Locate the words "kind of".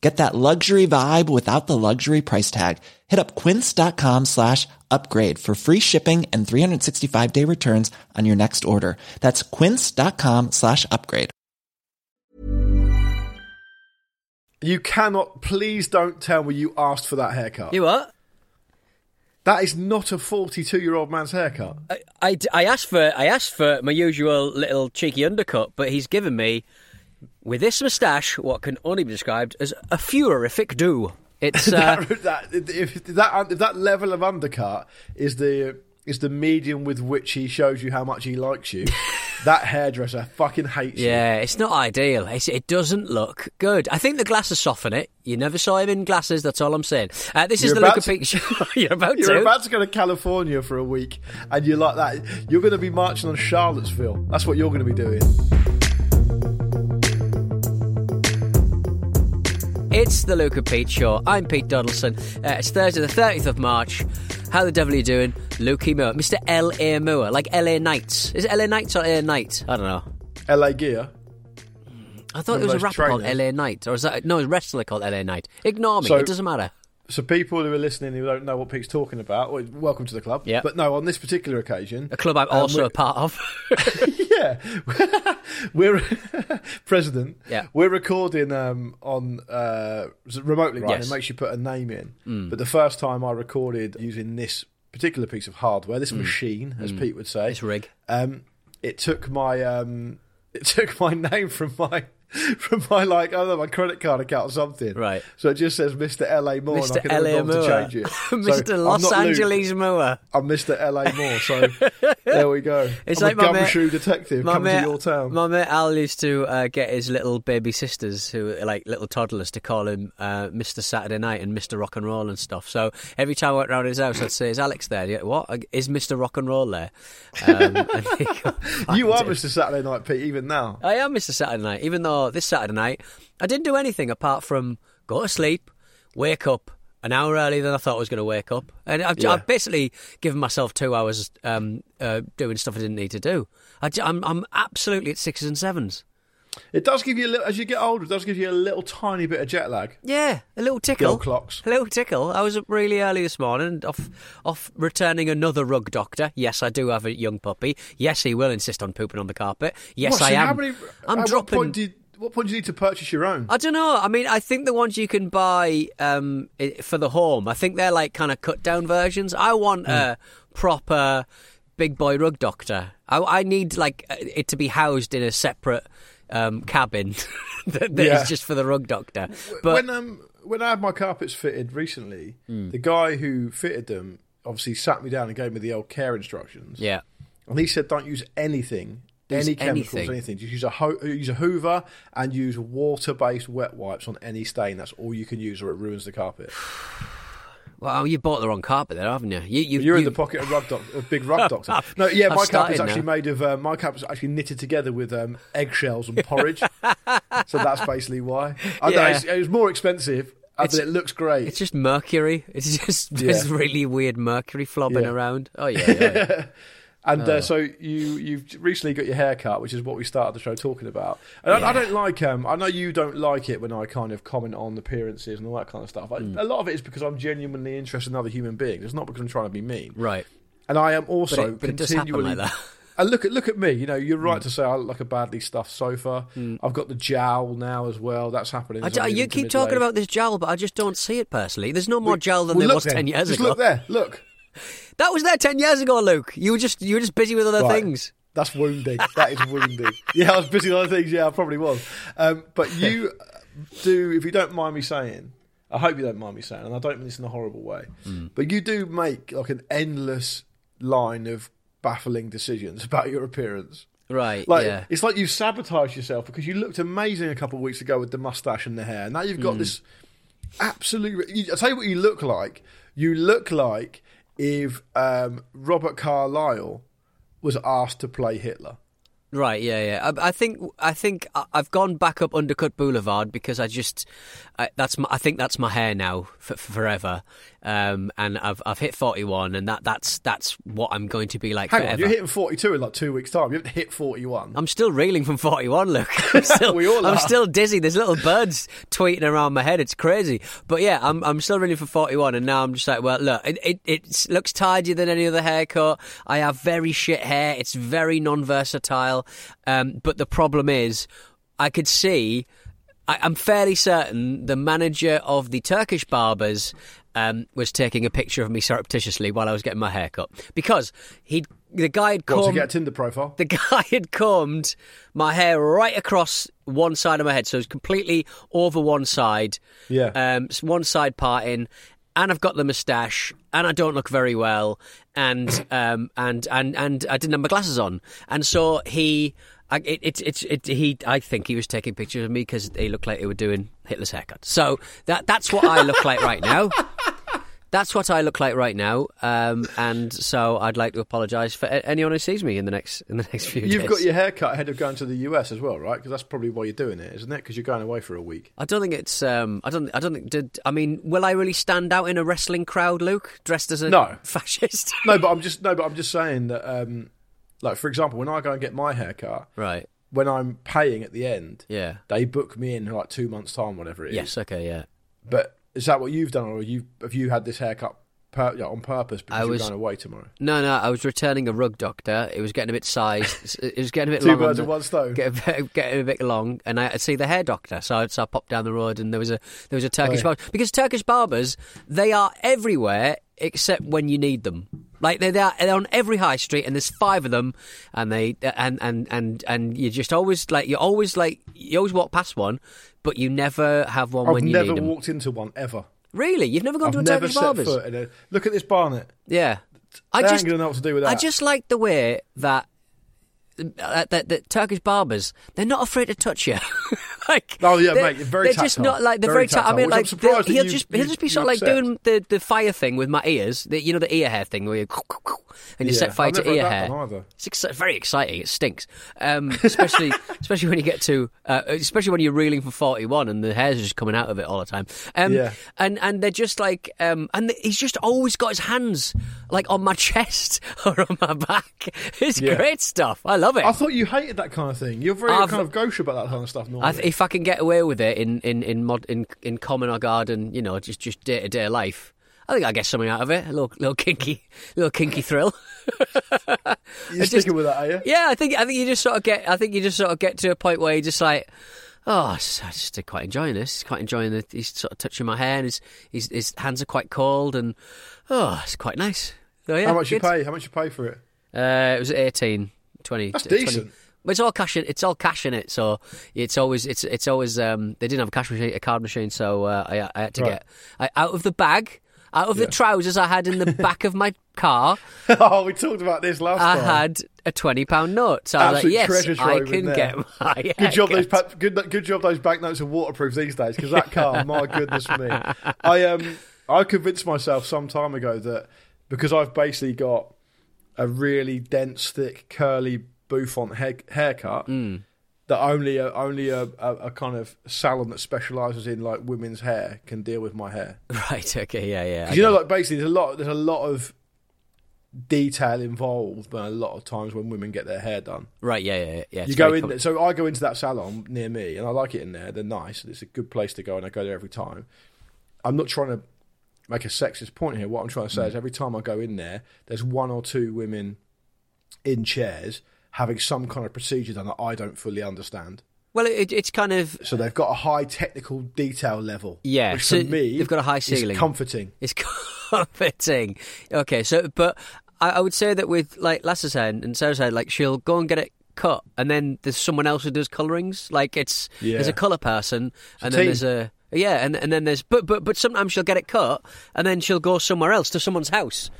168.12-168.42, 223.86-224.22, 225.66-225.88, 444.52-444.78, 445.50-445.72, 446.30-446.48, 507.10-507.56, 533.66-533.92, 536.70-537.18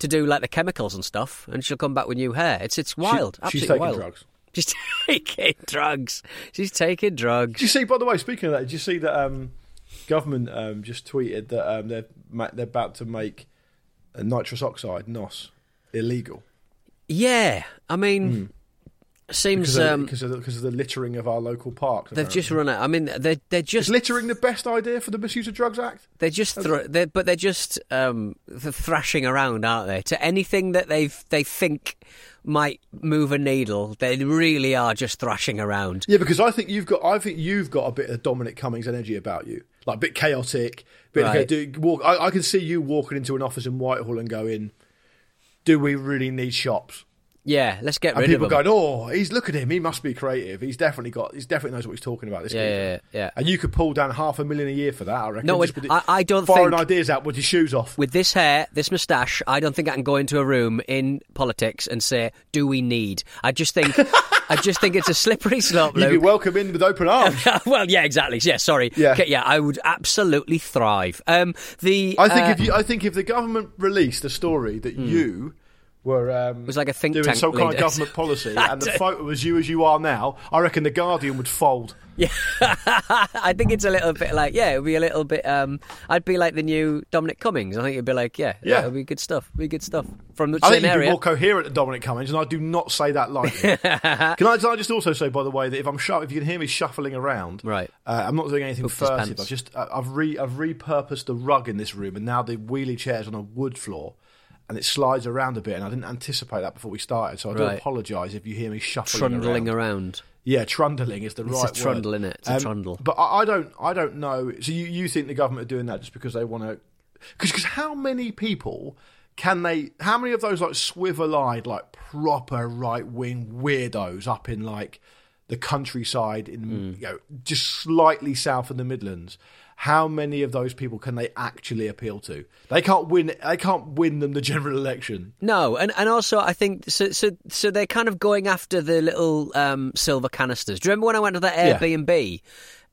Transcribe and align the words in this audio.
to 0.00 0.08
do 0.08 0.26
like 0.26 0.40
the 0.42 0.48
chemicals 0.48 0.94
and 0.94 1.04
stuff, 1.04 1.46
and 1.52 1.64
she'll 1.64 1.76
come 1.76 1.94
back 1.94 2.06
with 2.08 2.18
new 2.18 2.32
hair. 2.32 2.58
It's 2.60 2.76
it's 2.78 2.96
wild, 2.96 3.38
She- 3.50 3.58
she's 3.60 3.68
taking 3.68 3.80
wild. 3.80 3.96
drugs. 3.96 4.24
She's 4.52 4.74
taking 5.06 5.54
drugs. 5.66 6.22
She's 6.52 6.72
taking 6.72 7.14
drugs. 7.14 7.52
Did 7.52 7.62
you 7.62 7.68
see? 7.68 7.84
By 7.84 7.98
the 7.98 8.04
way, 8.04 8.16
speaking 8.18 8.48
of 8.48 8.52
that, 8.52 8.60
did 8.62 8.72
you 8.72 8.78
see 8.78 8.98
that 8.98 9.14
um, 9.24 9.52
government 10.08 10.50
um, 10.52 10.82
just 10.82 11.06
tweeted 11.10 11.48
that 11.48 11.72
um, 11.72 11.88
they're 11.88 12.06
they're 12.52 12.64
about 12.64 12.96
to 12.96 13.04
make 13.04 13.46
nitrous 14.20 14.60
oxide 14.62 15.06
(NOS) 15.06 15.50
illegal 15.92 16.42
Yeah, 17.08 17.62
I 17.88 17.94
mean, 17.96 18.50
seems 19.34 19.74
because 19.74 19.76
of, 19.76 19.92
um, 19.92 20.04
because, 20.04 20.22
of 20.22 20.30
the, 20.30 20.36
because 20.38 20.56
of 20.56 20.62
the 20.62 20.70
littering 20.70 21.16
of 21.16 21.26
our 21.28 21.40
local 21.40 21.72
parks. 21.72 22.10
they've 22.12 22.28
just 22.28 22.50
run 22.50 22.68
out. 22.68 22.82
I 22.82 22.86
mean, 22.86 23.06
they're 23.18 23.36
they're 23.48 23.60
Is 23.60 23.66
just 23.66 23.88
littering 23.88 24.26
the 24.26 24.34
best 24.34 24.66
idea 24.66 25.00
for 25.00 25.10
the 25.10 25.18
Misuse 25.18 25.48
of 25.48 25.54
Drugs 25.54 25.78
Act? 25.78 26.08
they're 26.18 26.30
just 26.30 26.60
thr 26.60 26.78
they're, 26.88 27.06
but 27.06 27.26
they're 27.26 27.36
just 27.36 27.78
um, 27.90 28.36
th- 28.48 28.74
thrashing 28.74 29.26
around, 29.26 29.64
aren't 29.64 29.88
they? 29.88 30.02
To 30.02 30.22
anything 30.22 30.72
that 30.72 30.88
they 30.88 31.08
they 31.30 31.42
think 31.44 31.96
might 32.44 32.80
move 33.02 33.32
a 33.32 33.38
needle, 33.38 33.96
they 33.98 34.16
really 34.24 34.74
are 34.74 34.94
just 34.94 35.20
thrashing 35.20 35.60
around. 35.60 36.06
Yeah, 36.08 36.18
because 36.18 36.40
I 36.40 36.50
think 36.50 36.68
you've 36.68 36.86
got 36.86 37.04
I 37.04 37.18
think 37.18 37.38
you've 37.38 37.70
got 37.70 37.86
a 37.86 37.92
bit 37.92 38.10
of 38.10 38.22
Dominic 38.22 38.56
Cummings 38.56 38.88
energy 38.88 39.16
about 39.16 39.46
you, 39.46 39.62
like 39.86 39.96
a 39.96 40.00
bit 40.00 40.14
chaotic. 40.14 40.84
Bit 41.12 41.24
Right. 41.24 41.36
okay, 41.38 41.66
do, 41.66 41.80
walk. 41.80 42.02
I, 42.04 42.26
I 42.26 42.30
can 42.30 42.42
see 42.42 42.60
you 42.60 42.80
walking 42.80 43.16
into 43.16 43.34
an 43.34 43.42
office 43.42 43.66
in 43.66 43.78
Whitehall 43.78 44.18
and 44.18 44.28
going, 44.28 44.70
"Do 45.64 45.78
we 45.78 45.94
really 45.96 46.30
need 46.30 46.54
shops?" 46.54 47.04
Yeah, 47.42 47.78
let's 47.80 47.96
get 47.98 48.10
And 48.14 48.20
rid 48.20 48.26
people 48.28 48.44
of 48.44 48.50
them. 48.50 48.64
going, 48.64 48.66
"Oh, 48.68 49.06
he's 49.08 49.32
look 49.32 49.48
at 49.48 49.54
him. 49.54 49.70
He 49.70 49.80
must 49.80 50.02
be 50.02 50.12
creative. 50.12 50.60
He's 50.60 50.76
definitely 50.76 51.10
got. 51.10 51.34
He's 51.34 51.46
definitely 51.46 51.76
knows 51.78 51.86
what 51.86 51.92
he's 51.94 52.00
talking 52.02 52.28
about." 52.28 52.42
This 52.42 52.52
Yeah, 52.52 52.68
yeah, 52.92 52.98
yeah. 53.12 53.30
And 53.34 53.48
you 53.48 53.56
could 53.56 53.72
pull 53.72 53.94
down 53.94 54.10
half 54.10 54.38
a 54.38 54.44
million 54.44 54.68
a 54.68 54.72
year 54.72 54.92
for 54.92 55.04
that. 55.04 55.14
I 55.24 55.28
reckon. 55.30 55.46
No, 55.46 55.62
it- 55.62 55.72
I- 55.88 56.02
I 56.06 56.22
don't 56.22 56.44
firing 56.44 56.70
think- 56.70 56.80
ideas 56.82 57.08
out 57.08 57.24
with 57.24 57.36
your 57.36 57.42
shoes 57.42 57.72
off. 57.72 57.96
With 57.96 58.10
this 58.10 58.34
hair, 58.34 58.66
this 58.74 58.90
moustache, 58.92 59.42
I 59.46 59.58
don't 59.58 59.74
think 59.74 59.88
I 59.88 59.94
can 59.94 60.02
go 60.02 60.16
into 60.16 60.38
a 60.38 60.44
room 60.44 60.82
in 60.86 61.20
politics 61.32 61.86
and 61.86 62.02
say, 62.02 62.30
"Do 62.52 62.66
we 62.66 62.82
need?" 62.82 63.22
I 63.42 63.52
just 63.52 63.72
think, 63.74 63.98
I 64.50 64.56
just 64.56 64.80
think 64.82 64.94
it's 64.94 65.08
a 65.08 65.14
slippery 65.14 65.60
slope. 65.62 65.96
You'd 65.96 66.10
be 66.10 66.18
welcome 66.18 66.58
in 66.58 66.72
with 66.72 66.82
open 66.82 67.08
arms. 67.08 67.36
well, 67.66 67.88
yeah, 67.88 68.02
exactly. 68.04 68.38
Yeah, 68.42 68.58
sorry. 68.58 68.92
Yeah. 68.96 69.16
Yeah, 69.26 69.42
I 69.46 69.60
would 69.60 69.78
absolutely 69.82 70.58
thrive. 70.58 71.22
Um, 71.26 71.54
the 71.80 72.16
I 72.18 72.28
think 72.28 72.46
uh, 72.48 72.50
if 72.50 72.60
you, 72.60 72.72
I 72.74 72.82
think 72.82 73.02
if 73.04 73.14
the 73.14 73.22
government 73.22 73.70
released 73.78 74.24
a 74.26 74.30
story 74.30 74.78
that 74.80 74.96
you 74.96 75.54
were 76.04 76.30
um, 76.30 76.66
Was 76.66 76.76
like 76.76 76.88
a 76.88 76.92
think 76.92 77.14
doing 77.14 77.24
tank 77.24 77.36
some 77.36 77.52
kind 77.52 77.74
of 77.74 77.78
government 77.80 78.12
policy, 78.14 78.54
and 78.56 78.80
the 78.80 78.92
photo 78.92 79.22
was 79.22 79.44
you 79.44 79.58
as 79.58 79.68
you 79.68 79.84
are 79.84 79.98
now, 80.00 80.36
I 80.52 80.60
reckon 80.60 80.82
the 80.82 80.90
Guardian 80.90 81.36
would 81.36 81.48
fold. 81.48 81.94
Yeah, 82.16 82.28
I 82.60 83.54
think 83.56 83.72
it's 83.72 83.84
a 83.86 83.90
little 83.90 84.12
bit 84.12 84.34
like, 84.34 84.52
yeah, 84.52 84.70
it 84.72 84.78
would 84.78 84.84
be 84.84 84.94
a 84.96 85.00
little 85.00 85.24
bit. 85.24 85.46
Um, 85.46 85.80
I'd 86.08 86.24
be 86.24 86.36
like 86.36 86.54
the 86.54 86.62
new 86.62 87.02
Dominic 87.10 87.38
Cummings. 87.40 87.78
I 87.78 87.82
think 87.82 87.94
it'd 87.94 88.04
be 88.04 88.12
like, 88.12 88.38
yeah, 88.38 88.54
Yeah. 88.62 88.80
it'd 88.80 88.92
be 88.94 89.04
good 89.04 89.20
stuff. 89.20 89.50
Be 89.56 89.68
good 89.68 89.82
stuff 89.82 90.04
from 90.34 90.50
the 90.52 90.58
I 90.62 90.70
same 90.70 90.82
think 90.82 90.92
area. 90.92 91.06
be 91.08 91.10
more 91.12 91.20
coherent 91.20 91.64
than 91.64 91.72
Dominic 91.72 92.02
Cummings, 92.02 92.28
and 92.30 92.38
I 92.38 92.44
do 92.44 92.58
not 92.60 92.92
say 92.92 93.12
that 93.12 93.30
lightly. 93.32 93.76
can, 93.78 93.88
I, 94.02 94.34
can 94.36 94.46
I 94.66 94.76
just 94.76 94.90
also 94.90 95.14
say, 95.14 95.28
by 95.30 95.42
the 95.44 95.50
way, 95.50 95.70
that 95.70 95.78
if 95.78 95.86
I'm 95.86 95.96
shu- 95.96 96.20
if 96.20 96.30
you 96.30 96.40
can 96.40 96.48
hear 96.48 96.58
me 96.58 96.66
shuffling 96.66 97.14
around, 97.14 97.62
Right. 97.64 97.90
uh, 98.06 98.24
I'm 98.26 98.36
not 98.36 98.48
doing 98.48 98.64
anything 98.64 98.88
furtive. 98.88 99.40
I've 99.40 99.46
just 99.46 99.74
uh, 99.74 99.86
I've 99.94 100.08
re 100.10 100.36
I've 100.36 100.52
repurposed 100.52 101.24
the 101.24 101.34
rug 101.34 101.70
in 101.70 101.78
this 101.78 101.94
room, 101.94 102.16
and 102.16 102.26
now 102.26 102.42
the 102.42 102.56
wheelie 102.56 102.98
chair's 102.98 103.28
on 103.28 103.34
a 103.34 103.40
wood 103.40 103.78
floor. 103.78 104.14
And 104.70 104.78
it 104.78 104.84
slides 104.84 105.26
around 105.26 105.56
a 105.56 105.60
bit, 105.60 105.74
and 105.74 105.82
I 105.84 105.88
didn't 105.90 106.04
anticipate 106.04 106.60
that 106.60 106.74
before 106.74 106.92
we 106.92 106.98
started, 107.00 107.40
so 107.40 107.50
I 107.50 107.54
do 107.56 107.64
apologise 107.64 108.34
if 108.34 108.46
you 108.46 108.54
hear 108.54 108.70
me 108.70 108.78
shuffling 108.78 109.18
trundling 109.32 109.68
around. 109.68 109.76
around. 109.76 110.22
Yeah, 110.44 110.64
trundling 110.64 111.24
is 111.24 111.34
the 111.34 111.42
It's 111.42 111.50
a 111.50 111.54
right 111.54 111.64
word. 111.64 111.74
trundle, 111.74 112.12
innit? 112.12 112.34
It's 112.36 112.48
a 112.48 112.60
trundle. 112.60 112.96
But 113.02 113.16
I, 113.18 113.40
I 113.40 113.44
don't, 113.44 113.72
I 113.80 113.92
don't 113.92 114.16
know. 114.16 114.52
So 114.60 114.70
you, 114.72 114.86
you 114.86 115.08
think 115.08 115.26
the 115.26 115.34
government 115.34 115.66
are 115.66 115.68
doing 115.68 115.86
that 115.86 116.00
just 116.00 116.12
because 116.12 116.32
they 116.34 116.44
want 116.44 116.62
to? 116.62 116.78
Because 117.38 117.64
how 117.64 117.94
many 117.94 118.30
people 118.32 118.96
can 119.36 119.62
they? 119.64 119.90
How 120.00 120.16
many 120.18 120.32
of 120.34 120.40
those 120.40 120.60
like 120.60 120.76
swivel-eyed, 120.76 121.66
like 121.66 121.90
proper 121.92 122.68
right-wing 122.68 123.60
weirdos 123.60 124.26
up 124.28 124.48
in 124.48 124.62
like 124.62 125.00
the 125.48 125.56
countryside 125.56 126.48
in 126.48 126.62
Hmm. 126.62 126.92
you 126.94 127.02
know 127.08 127.18
just 127.44 127.66
slightly 127.66 128.34
south 128.34 128.70
of 128.70 128.76
the 128.76 128.84
Midlands? 128.84 129.36
How 129.80 130.08
many 130.08 130.42
of 130.42 130.52
those 130.52 130.74
people 130.74 130.98
can 130.98 131.14
they 131.14 131.30
actually 131.38 131.86
appeal 131.86 132.20
to? 132.20 132.44
They 132.68 132.82
can't 132.82 133.08
win. 133.08 133.32
They 133.42 133.56
can't 133.56 133.92
win 133.92 134.18
them 134.18 134.32
the 134.34 134.42
general 134.42 134.76
election. 134.76 135.32
No, 135.40 135.78
and, 135.78 135.90
and 135.96 136.06
also 136.06 136.38
I 136.38 136.52
think 136.52 136.84
so. 136.90 137.12
So 137.12 137.30
so 137.48 137.70
they're 137.70 137.86
kind 137.86 138.06
of 138.06 138.18
going 138.18 138.46
after 138.46 138.82
the 138.82 139.00
little 139.00 139.50
um, 139.54 139.92
silver 139.94 140.28
canisters. 140.28 140.80
Do 140.80 140.88
you 140.88 140.90
remember 140.90 141.06
when 141.06 141.16
I 141.16 141.20
went 141.20 141.34
to 141.36 141.40
that 141.40 141.56
Yeah. 141.56 141.78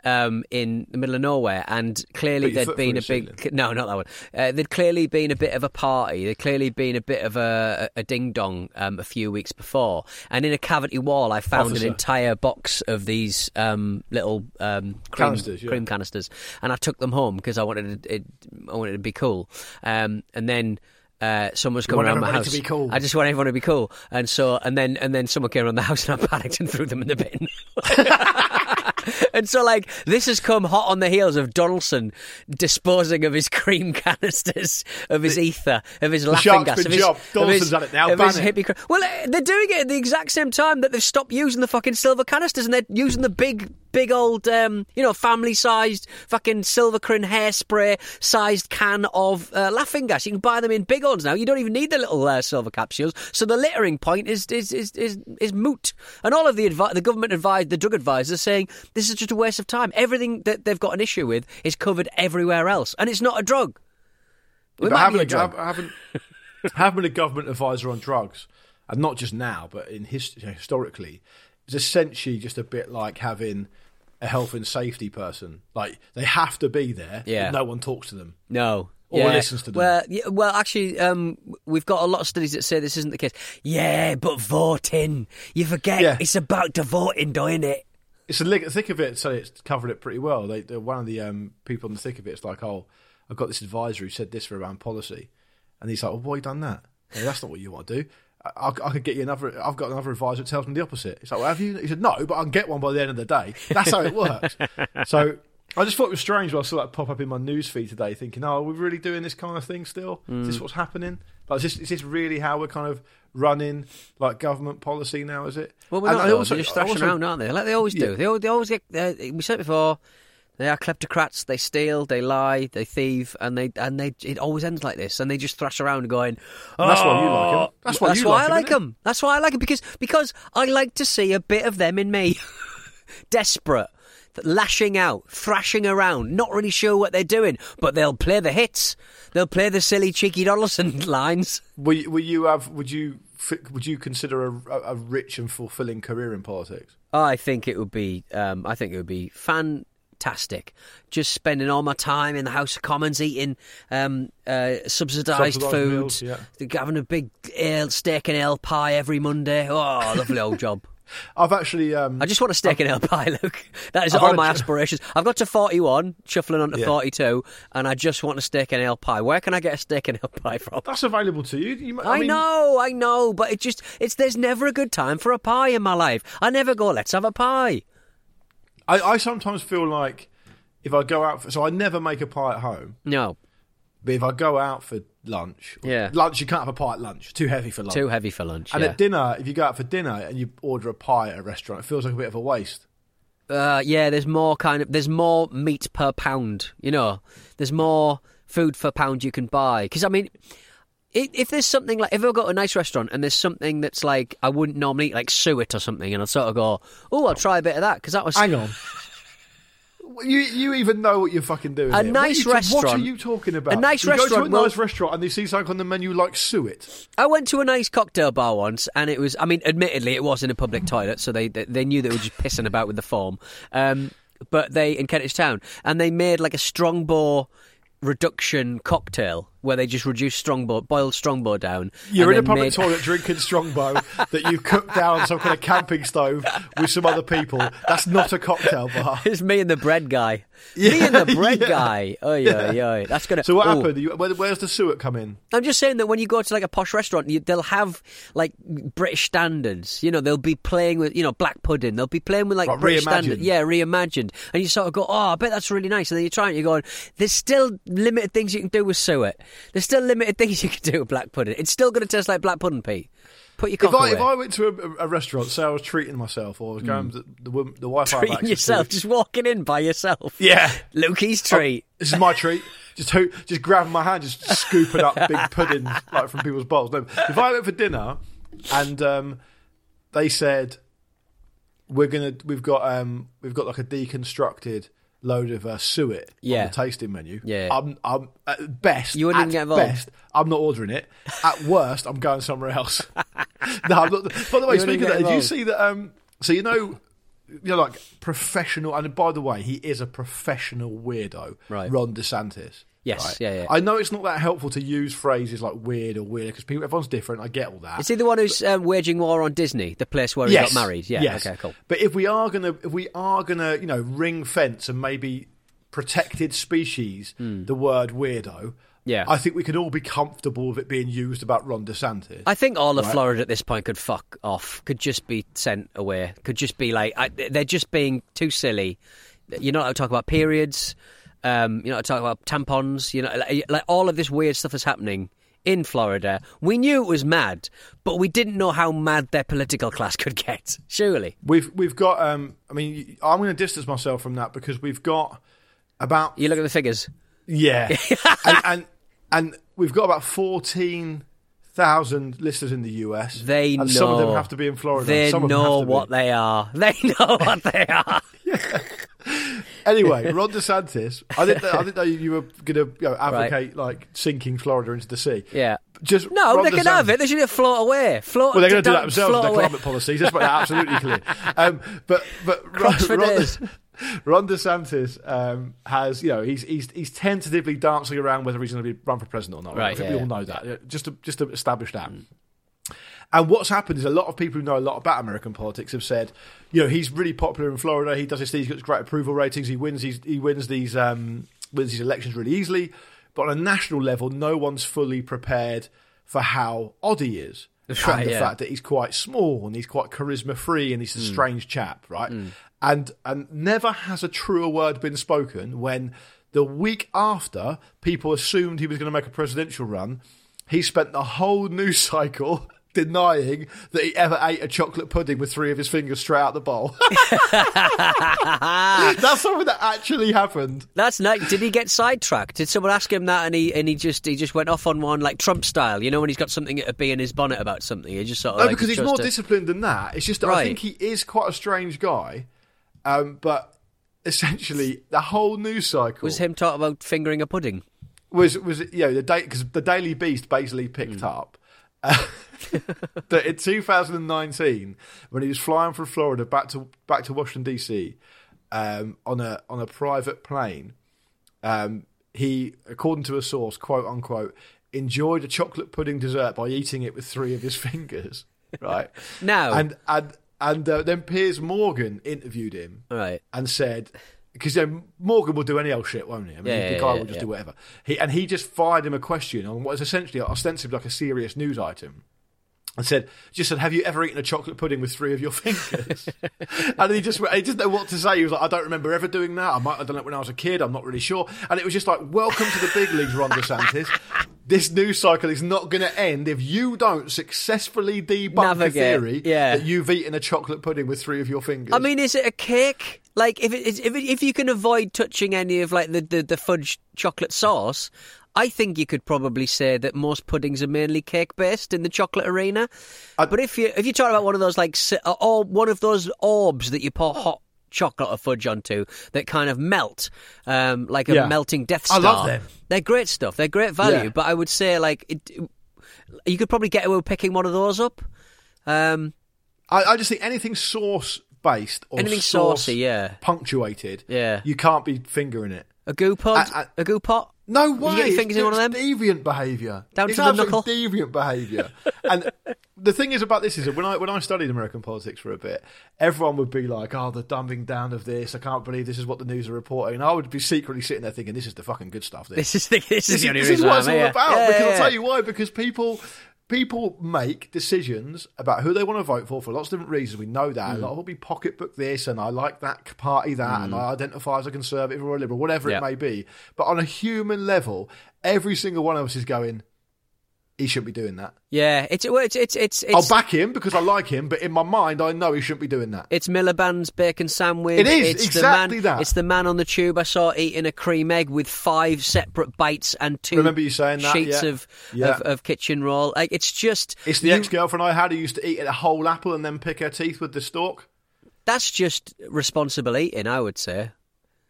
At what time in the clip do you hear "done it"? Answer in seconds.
37.71-37.93, 480.07-480.25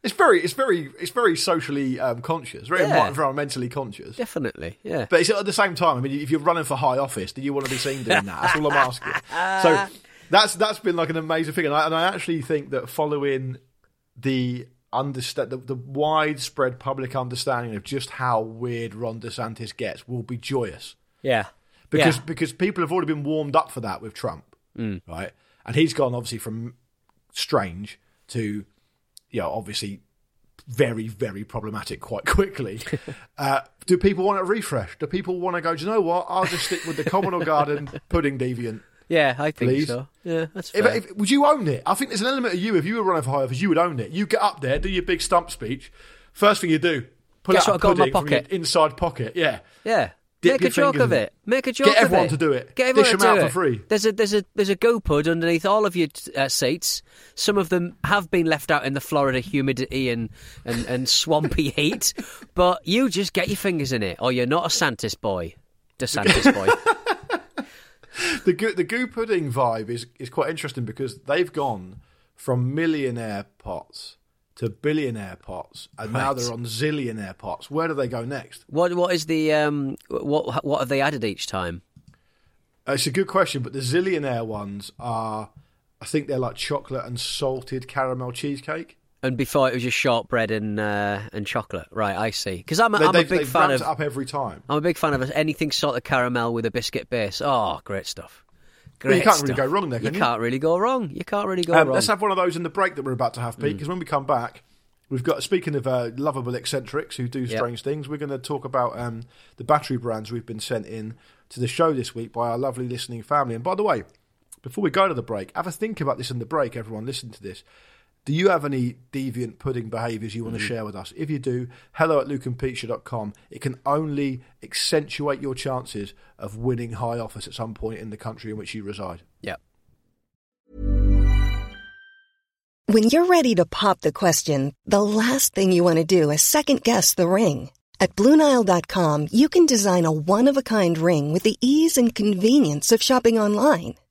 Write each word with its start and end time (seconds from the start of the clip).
It's 0.04 0.14
very, 0.14 0.42
it's 0.42 0.54
very, 0.54 0.90
it's 1.00 1.12
very 1.12 1.36
socially 1.36 2.00
um, 2.00 2.22
conscious, 2.22 2.68
very 2.68 2.82
Yeah. 2.82 3.10
environmentally 3.12 3.70
conscious. 3.70 4.16
Definitely, 4.16 4.78
yeah. 4.84 5.08
But 5.10 5.22
it's 5.22 5.30
at 5.30 5.46
the 5.46 5.52
same 5.54 5.76
time, 5.76 5.98
I 5.98 6.02
mean, 6.02 6.20
if 6.20 6.30
you're 6.30 6.40
running 6.40 6.64
for 6.64 6.76
high 6.78 6.98
office, 6.98 7.32
do 7.32 7.42
you 7.42 7.52
want 7.54 7.66
to 7.66 7.72
be 7.72 7.78
seen 7.78 8.04
doing 8.04 8.26
that? 8.26 8.42
That's 8.42 8.56
all 8.56 8.68
I'm 8.72 8.78
asking. 8.78 9.14
So 9.64 9.88
that's 10.30 10.56
that's 10.56 10.80
been 10.80 10.96
like 10.96 11.10
an 11.10 11.18
amazing 11.18 11.54
thing, 11.54 11.66
and 11.66 11.74
I, 11.74 11.86
and 11.86 11.96
I 11.96 12.04
actually 12.04 12.42
think 12.42 12.70
that 12.72 12.90
following 12.90 13.58
the 14.16 14.68
understand 14.94 15.50
the, 15.50 15.58
the 15.58 15.76
widespread 15.76 16.80
public 16.80 17.16
understanding 17.16 17.76
of 17.76 17.84
just 17.84 18.12
how 18.12 18.42
weird 18.42 18.94
Ron 18.96 19.20
DeSantis 19.20 19.76
gets 19.76 20.08
will 20.08 20.24
be 20.24 20.38
joyous 20.38 20.96
yeah, 21.22 21.46
because 21.90 22.18
yeah. 22.18 22.24
because 22.26 22.54
people 22.54 22.84
have 22.84 22.92
already 22.92 23.08
been 23.14 23.24
warmed 23.24 23.56
up 23.56 23.72
for 23.72 23.82
that 23.82 24.02
with 24.02 24.14
Trump, 24.14 24.44
Mm. 24.78 25.02
right? 25.08 25.32
And 25.66 25.76
he's 25.76 25.94
gone 25.94 26.14
obviously 26.14 26.38
from 26.38 26.76
strange 27.34 28.00
to 28.30 28.66
you 29.32 29.42
know 29.42 29.52
obviously 29.52 30.02
very 30.68 31.08
very 31.08 31.44
problematic 31.44 32.02
quite 32.02 32.26
quickly. 32.26 32.82
uh, 33.38 33.62
do 33.86 33.98
people 33.98 34.26
want 34.26 34.40
a 34.40 34.44
refresh? 34.44 34.98
Do 35.00 35.08
people 35.08 35.40
want 35.40 35.56
to 35.56 35.62
go? 35.62 35.76
Do 35.76 35.86
you 35.86 35.90
know 35.92 36.02
what? 36.02 36.26
I'll 36.30 36.46
just 36.46 36.66
stick 36.66 36.86
with 36.86 36.98
the 36.98 37.04
Communal 37.04 37.44
Garden 37.46 37.90
pudding 38.10 38.38
deviant. 38.38 38.82
yeah, 39.08 39.36
I 39.38 39.52
think 39.52 39.72
Please? 39.72 39.88
so. 39.88 40.08
Yeah, 40.24 40.48
that's 40.54 40.72
fair. 40.72 40.96
if, 40.98 41.16
would 41.16 41.30
you 41.32 41.46
own 41.46 41.68
it? 41.68 41.84
I 41.86 41.94
think 41.94 42.10
there's 42.10 42.22
an 42.22 42.28
element 42.28 42.54
of 42.56 42.60
you. 42.60 42.76
If 42.76 42.86
you 42.86 42.96
were 42.96 43.04
running 43.04 43.24
for 43.24 43.30
high 43.32 43.44
office, 43.44 43.62
you 43.62 43.70
would 43.70 43.78
own 43.78 44.00
it. 44.00 44.12
You 44.12 44.26
get 44.26 44.42
up 44.42 44.60
there, 44.60 44.78
do 44.80 44.90
your 44.90 45.04
big 45.04 45.22
stump 45.22 45.52
speech. 45.52 45.92
First 46.34 46.60
thing 46.62 46.70
you 46.70 46.80
do, 46.80 47.06
pull 47.44 47.54
Guess 47.54 47.70
out 47.70 47.76
what 47.76 47.84
a 47.84 47.88
I 47.88 47.90
got 47.90 47.92
in 47.92 47.98
my 47.98 48.06
pudding 48.06 48.12
from 48.12 48.28
your 48.30 48.42
pocket? 48.42 48.52
inside 48.52 48.98
pocket. 48.98 49.36
Yeah. 49.38 49.60
Yeah. 49.86 50.10
Make 50.44 50.64
a 50.64 50.70
joke 50.70 50.98
of 50.98 51.12
it. 51.12 51.34
Make 51.46 51.66
a 51.68 51.72
joke 51.72 51.88
of 51.88 51.94
it. 51.94 51.96
Get 51.96 52.04
of 52.04 52.06
everyone 52.06 52.26
it. 52.28 52.30
to 52.30 52.38
do 52.38 52.52
it. 52.52 52.76
Get 52.76 52.90
everyone 52.90 53.04
Dish 53.04 53.12
to 53.12 53.18
them 53.18 53.36
do 53.36 53.42
out 53.42 53.46
it. 53.46 53.48
for 53.48 53.54
free. 53.54 53.82
There's 53.88 54.06
a 54.06 54.12
there's 54.12 54.34
a 54.34 54.46
there's 54.56 54.70
a 54.70 54.76
Gü 54.76 55.04
pud 55.04 55.28
underneath 55.28 55.66
all 55.66 55.86
of 55.86 55.96
your 55.96 56.10
uh, 56.36 56.48
seats. 56.48 57.02
Some 57.34 57.58
of 57.58 57.70
them 57.70 57.96
have 58.04 58.30
been 58.30 58.46
left 58.46 58.70
out 58.70 58.86
in 58.86 58.94
the 58.94 59.02
Florida 59.02 59.40
humidity 59.40 60.10
and, 60.10 60.30
and, 60.64 60.86
and 60.86 61.10
swampy 61.10 61.70
heat, 61.76 62.14
but 62.54 62.88
you 62.88 63.10
just 63.10 63.34
get 63.34 63.48
your 63.48 63.58
fingers 63.58 63.92
in 63.92 64.04
it, 64.04 64.18
or 64.20 64.32
you're 64.32 64.46
not 64.46 64.66
a 64.66 64.70
Santis 64.70 65.20
boy. 65.20 65.56
DeSantis 65.98 66.54
boy. 66.54 66.68
the 68.46 68.54
Gü, 68.54 68.76
the 68.76 68.86
Gü 68.86 69.12
pudding 69.12 69.52
vibe 69.52 69.90
is 69.90 70.06
is 70.20 70.30
quite 70.30 70.52
interesting 70.52 70.86
because 70.86 71.18
they've 71.22 71.52
gone 71.52 72.02
from 72.36 72.76
millionaire 72.76 73.46
pots 73.58 74.17
to 74.58 74.70
billionaire 74.70 75.38
pots, 75.42 75.88
and 75.98 76.14
now 76.14 76.34
they're 76.34 76.52
on 76.52 76.66
zillionaire 76.66 77.38
pots. 77.38 77.72
Where 77.72 77.88
do 77.88 77.94
they 77.94 78.08
go 78.08 78.26
next? 78.26 78.66
what 78.68 78.94
what 78.94 79.14
is 79.14 79.26
the 79.28 79.54
um 79.54 79.98
what 80.10 80.66
what 80.66 80.80
have 80.80 80.90
they 80.90 81.02
added 81.02 81.24
each 81.24 81.48
time? 81.48 81.82
Uh, 82.88 82.94
it's 82.94 83.08
a 83.08 83.12
good 83.12 83.28
question, 83.28 83.62
but 83.62 83.74
the 83.74 83.80
zillionaire 83.80 84.46
ones 84.46 84.92
are, 84.98 85.50
I 86.02 86.06
think 86.06 86.28
they're 86.28 86.40
like 86.40 86.56
chocolate 86.56 87.06
and 87.06 87.20
salted 87.20 87.88
caramel 87.88 88.32
cheesecake. 88.32 88.98
And 89.22 89.36
before 89.36 89.68
it 89.68 89.74
was 89.74 89.84
just 89.84 89.98
shortbread 89.98 90.52
and 90.52 90.80
uh, 90.80 91.22
and 91.34 91.46
chocolate. 91.46 91.88
Right, 91.92 92.16
I 92.16 92.30
see. 92.32 92.58
Because 92.58 92.80
I'm 92.80 92.96
a, 92.96 93.00
They, 93.00 93.06
I'm 93.06 93.16
a 93.16 93.24
big 93.24 93.46
fan 93.46 93.72
of 93.72 93.82
up 93.82 94.00
every 94.00 94.26
time. 94.26 94.64
I'm 94.70 94.78
a 94.78 94.82
big 94.82 94.98
fan 94.98 95.14
of 95.14 95.30
anything 95.32 95.72
sort 95.72 95.98
of 95.98 96.04
caramel 96.04 96.54
with 96.54 96.66
a 96.66 96.72
biscuit 96.72 97.10
base. 97.10 97.42
Oh, 97.44 97.80
great 97.84 98.06
stuff. 98.06 98.44
Great 99.00 99.10
Well, 99.10 99.18
you 99.18 99.24
can't 99.24 99.42
really 99.44 99.54
go 99.54 99.66
wrong 99.66 99.90
there, 99.90 100.00
can 100.00 100.14
you? 100.14 100.20
you, 100.20 100.24
can't 100.24 100.42
really 100.42 100.60
go 100.60 100.78
wrong. 100.78 101.10
You 101.12 101.24
can't 101.24 101.48
really 101.48 101.64
go 101.64 101.74
Um, 101.74 101.88
wrong. 101.88 101.94
let's 101.96 102.08
have 102.08 102.22
one 102.22 102.32
of 102.32 102.38
those 102.38 102.56
in 102.56 102.64
the 102.64 102.70
break 102.70 102.96
that 102.96 103.04
we're 103.04 103.12
about 103.12 103.34
to 103.36 103.42
have, 103.42 103.56
Mm. 103.58 103.62
Pete, 103.64 103.74
because 103.74 103.88
when 103.88 104.00
we 104.00 104.06
come 104.06 104.26
back, 104.26 104.64
we've 105.10 105.24
got, 105.24 105.44
speaking 105.44 105.76
of 105.76 105.86
uh, 105.88 106.10
lovable 106.18 106.56
eccentrics 106.56 107.16
who 107.18 107.28
do 107.28 107.46
strange 107.48 107.84
things, 107.84 108.10
we're 108.10 108.18
going 108.18 108.30
to 108.32 108.38
talk 108.40 108.66
about 108.66 108.98
um, 108.98 109.24
the 109.58 109.64
battery 109.64 109.98
brands 109.98 110.32
we've 110.32 110.46
been 110.46 110.60
sent 110.60 110.86
in 110.86 111.16
to 111.50 111.60
the 111.60 111.68
show 111.68 111.94
this 111.94 112.16
week 112.16 112.34
by 112.34 112.50
our 112.50 112.58
lovely 112.58 112.88
listening 112.88 113.22
family. 113.24 113.56
And 113.56 113.64
by 113.64 113.76
the 113.76 113.84
way, 113.84 114.04
before 114.64 114.84
we 114.84 114.90
go 114.90 115.08
to 115.08 115.14
the 115.14 115.22
break, 115.22 115.56
have 115.56 115.68
a 115.68 115.72
think 115.72 116.02
about 116.02 116.18
this 116.18 116.32
in 116.32 116.40
the 116.40 116.46
break, 116.46 116.76
everyone. 116.76 117.06
Listen 117.06 117.30
to 117.30 117.42
this. 117.42 117.64
Do 118.28 118.34
you 118.34 118.50
have 118.50 118.66
any 118.66 118.96
deviant 119.14 119.58
pudding 119.58 119.88
behaviours 119.90 120.36
you 120.36 120.44
want 120.44 120.58
Mm. 120.58 120.60
to 120.60 120.66
share 120.66 120.84
with 120.84 120.98
us? 120.98 121.14
If 121.16 121.30
you 121.30 121.40
do, 121.40 121.70
hello 121.94 122.20
at 122.20 122.28
lukeandpeteshow.com. 122.28 123.32
It 123.50 123.62
can 123.62 123.80
only 123.86 124.42
accentuate 124.62 125.42
your 125.42 125.56
chances 125.56 126.14
of 126.38 126.58
winning 126.58 126.92
high 127.04 127.20
office 127.20 127.48
at 127.48 127.54
some 127.54 127.74
point 127.74 128.00
in 128.00 128.10
the 128.10 128.18
country 128.18 128.52
in 128.52 128.58
which 128.58 128.76
you 128.76 128.84
reside. 128.84 129.22
yeah. 129.42 129.56
When 132.90 133.04
you're 133.04 133.28
ready 133.28 133.56
to 133.56 133.66
pop 133.66 134.02
the 134.02 134.12
question, 134.14 134.74
the 134.86 135.02
last 135.02 135.54
thing 135.54 135.72
you 135.72 135.84
want 135.86 135.98
to 135.98 136.04
do 136.06 136.30
is 136.32 136.42
second 136.42 136.84
guess 136.84 137.14
the 137.14 137.28
ring. 137.30 137.70
At 138.02 138.16
Bluenile.com, 138.18 139.28
you 139.32 139.48
can 139.50 139.66
design 139.66 140.06
a 140.06 140.12
one 140.12 140.48
of 140.50 140.58
a 140.58 140.62
kind 140.64 140.98
ring 140.98 141.32
with 141.34 141.44
the 141.44 141.58
ease 141.62 141.98
and 141.98 142.14
convenience 142.14 142.92
of 142.92 143.02
shopping 143.02 143.40
online. 143.40 143.96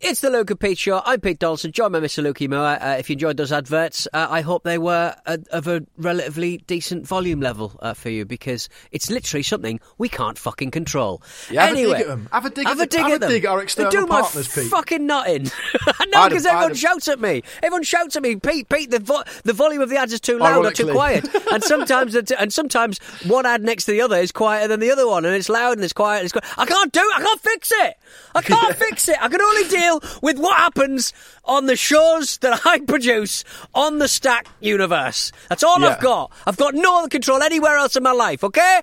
It's 0.00 0.20
the 0.20 0.30
and 0.30 0.60
Pete 0.60 0.76
Show. 0.78 1.00
I'm 1.04 1.20
Pete 1.20 1.38
Donaldson, 1.38 1.72
joined 1.72 1.92
by 1.94 2.00
Mr. 2.00 2.22
Lukey 2.22 2.48
Moore. 2.50 2.60
Uh, 2.80 2.96
if 2.98 3.08
you 3.08 3.14
enjoyed 3.14 3.38
those 3.38 3.50
adverts, 3.50 4.06
uh, 4.12 4.26
I 4.28 4.42
hope 4.42 4.62
they 4.62 4.76
were 4.76 5.14
uh, 5.24 5.38
of 5.50 5.66
a 5.68 5.82
relatively 5.96 6.58
decent 6.66 7.06
volume 7.06 7.40
level 7.40 7.72
uh, 7.80 7.94
for 7.94 8.10
you 8.10 8.26
because 8.26 8.68
it's 8.92 9.10
literally 9.10 9.42
something 9.42 9.80
we 9.96 10.10
can't 10.10 10.36
fucking 10.38 10.70
control. 10.70 11.22
Yeah, 11.50 11.62
have 11.66 11.72
a 11.72 11.74
dig 11.76 11.84
anyway, 11.86 12.00
at 12.02 12.10
'em. 12.10 12.28
Have 12.30 12.44
a 12.44 12.50
dig 12.50 12.66
have 12.66 12.78
at 12.80 12.84
a 12.84 12.88
dig 12.88 13.00
have 13.00 13.10
at 13.10 13.16
a 13.16 13.18
them. 13.20 13.30
dig 13.30 13.44
at 13.46 13.50
our 13.50 13.56
They 13.58 13.62
external 13.62 13.90
do 13.90 14.06
my 14.06 14.20
partners, 14.20 14.54
Pete. 14.54 14.70
fucking 14.70 15.06
nutting. 15.06 15.46
I'd 15.86 16.10
no, 16.10 16.28
because 16.28 16.44
I'd 16.44 16.50
everyone 16.50 16.68
have- 16.70 16.78
shouts 16.78 17.08
at 17.08 17.18
me. 17.20 17.42
Everyone 17.62 17.82
shouts 17.82 18.16
at 18.16 18.22
me. 18.22 18.36
Pete, 18.36 18.68
Pete, 18.68 18.90
the 18.90 18.98
vo- 18.98 19.24
the 19.44 19.54
volume 19.54 19.80
of 19.80 19.88
the 19.88 19.96
ads 19.96 20.12
is 20.12 20.20
too 20.20 20.38
loud 20.38 20.66
or 20.66 20.72
too 20.72 20.92
quiet. 20.92 21.26
and 21.50 21.64
sometimes 21.64 22.12
t- 22.22 22.34
and 22.38 22.52
sometimes 22.52 22.98
one 23.26 23.46
ad 23.46 23.62
next 23.62 23.86
to 23.86 23.92
the 23.92 24.02
other 24.02 24.16
is 24.16 24.30
quieter 24.30 24.68
than 24.68 24.80
the 24.80 24.90
other 24.90 25.08
one, 25.08 25.24
and 25.24 25.34
it's 25.34 25.48
loud 25.48 25.72
and 25.78 25.84
it's 25.84 25.94
quiet. 25.94 26.18
And 26.18 26.24
it's 26.26 26.32
quiet. 26.32 26.44
I 26.58 26.66
can't 26.66 26.92
do. 26.92 27.00
it. 27.00 27.16
I 27.18 27.22
can't 27.22 27.40
fix 27.40 27.72
it. 27.72 27.94
I 28.34 28.42
can't 28.42 28.76
fix 28.86 29.08
it. 29.08 29.16
I 29.22 29.28
can 29.28 29.40
only 29.40 29.66
deal 29.68 29.85
with 30.22 30.38
what 30.38 30.56
happens 30.56 31.12
on 31.44 31.66
the 31.66 31.76
shows 31.76 32.38
that 32.38 32.60
I 32.64 32.80
produce 32.86 33.44
on 33.74 33.98
the 33.98 34.06
Acast 34.06 34.46
universe. 34.60 35.32
That's 35.48 35.62
all 35.62 35.80
Yeah. 35.80 35.88
I've 35.88 36.00
got. 36.00 36.32
I've 36.46 36.56
got 36.56 36.74
no 36.74 36.98
other 37.00 37.08
control 37.08 37.42
anywhere 37.42 37.76
else 37.76 37.96
in 37.96 38.02
my 38.02 38.12
life. 38.12 38.42
Okay. 38.44 38.80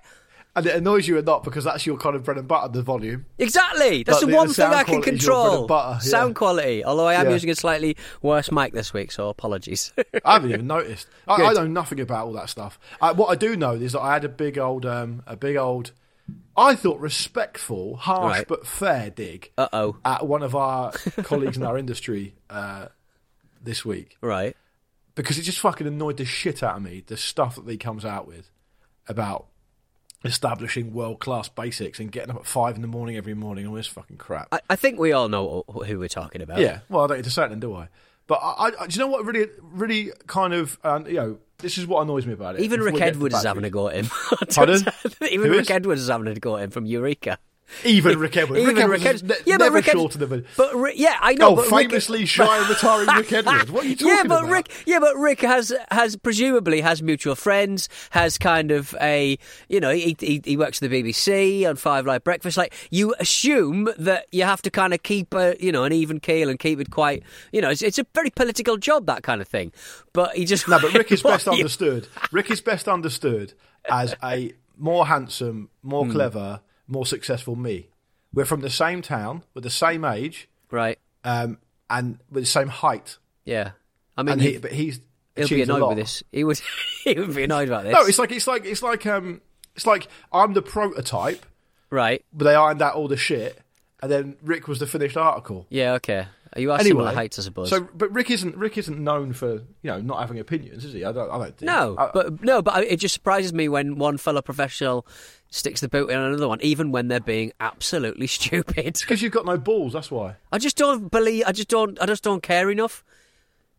And 0.56 0.68
it 0.68 0.76
annoys 0.76 1.08
you 1.08 1.18
or 1.18 1.24
not 1.24 1.44
because 1.44 1.64
that's 1.64 1.88
your 1.88 1.98
kind 1.98 2.16
of 2.16 2.24
bread 2.24 2.38
and 2.38 2.48
butter, 2.48 2.72
the 2.72 2.84
volume. 2.84 3.26
Exactly. 3.40 4.04
That's 4.04 4.20
But 4.20 4.28
the, 4.30 4.36
one 4.36 4.48
the 4.50 4.54
thing 4.54 4.66
I 4.68 4.84
can 4.84 5.02
quality 5.02 5.12
is 5.16 5.26
your 5.26 5.34
bread 5.34 5.50
control. 5.50 5.68
butter, 5.68 5.94
yeah. 5.96 6.00
Sound 6.12 6.36
quality. 6.36 6.86
Although 6.86 7.08
I 7.08 7.16
am 7.16 7.26
Yeah. 7.26 7.34
using 7.34 7.50
a 7.50 7.56
slightly 7.56 7.98
worse 8.22 8.52
mic 8.52 8.72
this 8.74 8.94
week, 8.94 9.12
so 9.12 9.30
apologies. 9.30 9.92
I 10.24 10.34
haven't 10.34 10.52
even 10.52 10.68
noticed. 10.68 11.08
I, 11.28 11.42
I 11.42 11.54
know 11.54 11.66
nothing 11.66 12.00
about 12.00 12.28
all 12.28 12.34
that 12.34 12.52
stuff. 12.52 12.78
I, 13.02 13.14
what 13.14 13.30
I 13.32 13.36
do 13.36 13.56
know 13.56 13.72
is 13.72 13.94
that 13.94 14.02
I 14.02 14.14
had 14.14 14.26
a 14.26 14.30
big 14.30 14.60
old, 14.60 14.86
um, 14.86 15.24
a 15.26 15.36
big 15.36 15.56
old, 15.56 15.92
I 16.56 16.76
thought 16.76 17.00
respectful, 17.00 17.96
harsh 17.98 18.38
Right. 18.38 18.48
but 18.48 18.66
fair 18.68 19.10
dig 19.10 19.52
Uh-oh. 19.58 19.98
at 20.06 20.26
one 20.28 20.44
of 20.44 20.56
our 20.56 20.92
colleagues 21.24 21.58
in 21.58 21.64
our 21.64 21.78
industry 21.78 22.36
uh, 22.50 22.88
this 23.62 23.84
week 23.84 24.18
right. 24.22 24.56
because 25.16 25.38
it 25.38 25.42
just 25.44 25.60
fucking 25.60 25.88
annoyed 25.88 26.18
the 26.18 26.26
shit 26.26 26.62
out 26.62 26.78
of 26.78 26.84
me. 26.84 27.04
The 27.06 27.18
stuff 27.18 27.56
that 27.56 27.68
he 27.70 27.78
comes 27.78 28.06
out 28.06 28.28
with 28.28 28.50
about 29.08 29.48
establishing 30.26 30.94
world 30.94 31.20
class 31.20 31.50
basics 31.50 32.00
and 32.00 32.12
getting 32.12 32.30
up 32.32 32.38
at 32.38 32.46
five 32.46 32.76
in 32.76 32.82
the 32.82 32.88
morning 32.88 33.18
every 33.18 33.34
morning, 33.34 33.68
all 33.68 33.74
this 33.76 33.88
fucking 33.88 34.18
crap. 34.18 34.48
I, 34.52 34.60
I 34.70 34.76
think 34.76 35.00
we 35.00 35.12
all 35.12 35.28
know 35.28 35.66
who 35.86 36.00
we're 36.00 36.08
talking 36.08 36.42
about. 36.42 36.60
Yeah, 36.60 36.80
well, 36.90 37.04
I 37.04 37.08
don't 37.08 37.18
need 37.18 37.26
to 37.26 37.32
say 37.32 37.46
it 37.46 37.50
then, 37.50 37.60
do 37.60 37.76
I? 37.76 37.90
But 38.28 38.36
I, 38.36 38.72
I, 38.80 38.88
do 38.88 38.94
you 38.94 39.00
know 39.00 39.08
what 39.08 39.26
really, 39.26 39.48
really 39.62 40.12
kind 40.28 40.54
of, 40.54 40.80
um, 40.86 41.06
you 41.08 41.16
know, 41.16 41.40
this 41.60 41.78
is 41.78 41.88
what 41.88 42.02
annoys 42.02 42.26
me 42.26 42.34
about 42.34 42.56
it. 42.56 42.62
Even 42.62 42.82
Rick 42.82 42.94
we 42.94 43.00
get 43.00 43.06
to 43.06 43.12
the 43.12 43.18
Edwards 43.18 43.36
is 43.36 43.44
having 43.44 43.64
a 43.64 43.70
go 43.70 43.88
at 43.88 43.96
him. 43.96 44.10
Pardon? 44.54 44.82
Even 45.30 45.48
Who 45.48 45.52
Rick 45.52 45.62
is? 45.62 45.70
Edwards 45.72 46.02
is 46.02 46.10
having 46.10 46.28
a 46.28 46.36
go 46.36 46.58
at 46.58 46.64
him 46.64 46.72
from 46.72 46.86
Eureka. 46.86 47.38
Even 47.86 48.20
Rick 48.20 48.38
Edwards. 48.38 48.62
Even 48.62 48.76
Rick 48.76 48.84
Edwards 48.84 49.04
Rick 49.04 49.16
Edwards- 49.32 49.42
yeah, 49.46 49.58
but 49.58 49.64
never 49.66 49.76
Rick 49.76 49.88
Ed- 49.88 49.92
short 49.94 50.16
of 50.16 50.32
a. 50.32 50.44
But 50.58 50.76
Rick, 50.76 50.96
yeah, 50.98 51.18
I 51.22 51.34
know. 51.34 51.50
Oh, 51.50 51.56
but 51.56 51.72
Rick- 51.72 51.90
famously 51.92 52.26
shy 52.26 52.58
of 52.62 52.70
retiring 52.70 53.08
Rick 53.16 53.32
Edwards. 53.34 53.72
What 53.72 53.86
are 53.86 53.88
you 53.88 53.96
talking 53.96 54.08
yeah, 54.16 54.24
but 54.26 54.44
about? 54.44 54.52
Rick, 54.52 54.72
yeah, 54.86 55.00
but 55.00 55.16
Rick 55.18 55.42
has 55.42 55.74
has 55.92 56.16
presumably 56.16 56.82
has 56.82 57.02
mutual 57.02 57.36
friends, 57.36 57.90
has 58.12 58.38
kind 58.38 58.72
of 58.72 58.96
a 59.02 59.38
you 59.70 59.80
know 59.80 59.92
he 59.92 60.16
he, 60.20 60.42
he 60.44 60.58
works 60.58 60.80
for 60.80 60.88
the 60.88 61.04
BBC 61.04 61.68
on 61.68 61.76
Five 61.76 62.06
Live 62.06 62.24
Breakfast. 62.24 62.58
Like 62.58 62.74
you 62.92 63.14
assume 63.20 63.90
that 63.98 64.28
you 64.32 64.44
have 64.44 64.62
to 64.64 64.70
kind 64.72 64.94
of 64.94 65.04
keep 65.04 65.34
a 65.34 65.56
you 65.60 65.72
know 65.72 65.84
an 65.84 65.92
even 65.94 66.20
keel 66.20 66.50
and 66.50 66.60
keep 66.60 66.80
it 66.80 66.92
quite 66.92 67.24
you 67.52 67.62
know 67.62 67.70
it's, 67.70 67.82
it's 67.82 68.00
a 68.00 68.06
very 68.14 68.30
political 68.30 68.78
job 68.78 69.06
that 69.08 69.24
kind 69.24 69.42
of 69.42 69.48
thing. 69.48 69.72
But 70.14 70.36
he 70.36 70.46
just 70.46 70.68
No, 70.68 70.80
but 70.80 70.94
Rick 70.94 71.12
is 71.12 71.22
best 71.24 71.48
understood. 71.48 72.08
Rick 72.32 72.52
is 72.52 72.62
best 72.62 72.88
understood 72.88 73.54
as 73.90 74.16
a 74.24 74.54
more 74.78 75.06
handsome, 75.08 75.70
Hmm. 75.82 75.90
more 75.90 76.08
clever, 76.08 76.62
more 76.88 77.06
successful 77.06 77.56
me. 77.56 77.90
We're 78.34 78.46
from 78.46 78.62
the 78.62 78.70
same 78.70 79.02
town, 79.02 79.44
with 79.54 79.64
the 79.64 79.70
same 79.70 80.04
age, 80.04 80.50
Right? 80.72 80.98
um, 81.24 81.60
and 81.90 82.20
with 82.32 82.44
the 82.44 82.50
same 82.50 82.68
height. 82.68 83.18
Yeah. 83.46 83.72
I 84.18 84.24
mean, 84.24 84.40
he, 84.40 84.58
but 84.58 84.72
he's 84.72 85.00
will 85.38 85.48
be 85.48 85.62
annoyed 85.62 85.88
with 85.90 85.98
this. 85.98 86.24
He 86.32 86.44
would 86.44 86.60
he 87.04 87.14
would 87.16 87.36
be 87.36 87.44
annoyed 87.44 87.68
about 87.68 87.84
this. 87.84 87.94
No, 87.94 88.06
it's 88.06 88.20
like 88.20 88.32
it's 88.32 88.48
like 88.48 88.66
it's 88.66 88.84
like 88.84 89.06
um, 89.06 89.42
it's 89.76 89.86
like 89.86 90.08
I'm 90.32 90.54
the 90.54 90.62
prototype, 90.62 91.46
right. 91.90 92.24
but 92.34 92.46
they 92.46 92.56
ironed 92.56 92.82
out 92.82 92.96
all 92.96 93.08
the 93.08 93.18
shit, 93.18 93.60
and 94.02 94.12
then 94.12 94.38
Rick 94.42 94.68
was 94.68 94.80
the 94.80 94.88
finished 94.88 95.18
article. 95.18 95.66
Yeah. 95.70 95.94
Okay. 95.94 96.28
You 96.56 96.72
are 96.72 96.80
Anyway, 96.80 96.90
similar 96.90 97.14
heights, 97.14 97.40
I 97.40 97.42
suppose. 97.42 97.70
So, 97.70 97.88
but 97.96 98.12
Rick 98.14 98.30
isn't 98.32 98.56
Rick 98.56 98.78
isn't 98.78 99.00
known 99.00 99.34
for 99.34 99.54
you 99.54 99.64
know 99.84 100.00
not 100.02 100.20
having 100.20 100.40
opinions, 100.40 100.86
is 100.86 100.94
he? 100.94 101.04
I 101.04 101.12
don't. 101.12 101.30
I 101.32 101.38
don't 101.38 101.58
think. 101.58 101.64
No, 101.68 101.96
I- 101.98 102.12
but 102.14 102.44
no, 102.44 102.62
but 102.62 102.84
it 102.84 102.98
just 102.98 103.14
surprises 103.14 103.54
me 103.54 103.68
when 103.70 103.98
one 103.98 104.18
fellow 104.18 104.42
professional 104.42 105.06
sticks 105.50 105.82
the 105.82 105.88
boot 105.90 106.10
in 106.10 106.20
another 106.20 106.48
one, 106.48 106.60
even 106.62 106.92
when 106.92 107.08
they're 107.08 107.20
being 107.20 107.52
absolutely 107.60 108.28
stupid. 108.38 108.98
because 109.02 109.22
you've 109.22 109.32
got 109.32 109.46
no 109.46 109.58
balls. 109.58 109.94
That's 109.94 110.12
why. 110.12 110.36
I 110.52 110.58
just 110.60 110.78
don't 110.78 111.10
believe. 111.10 111.44
I 111.48 111.52
just 111.52 111.70
don't. 111.70 112.00
I 112.02 112.06
just 112.06 112.24
don't 112.24 112.44
care 112.44 112.70
enough. 112.70 113.04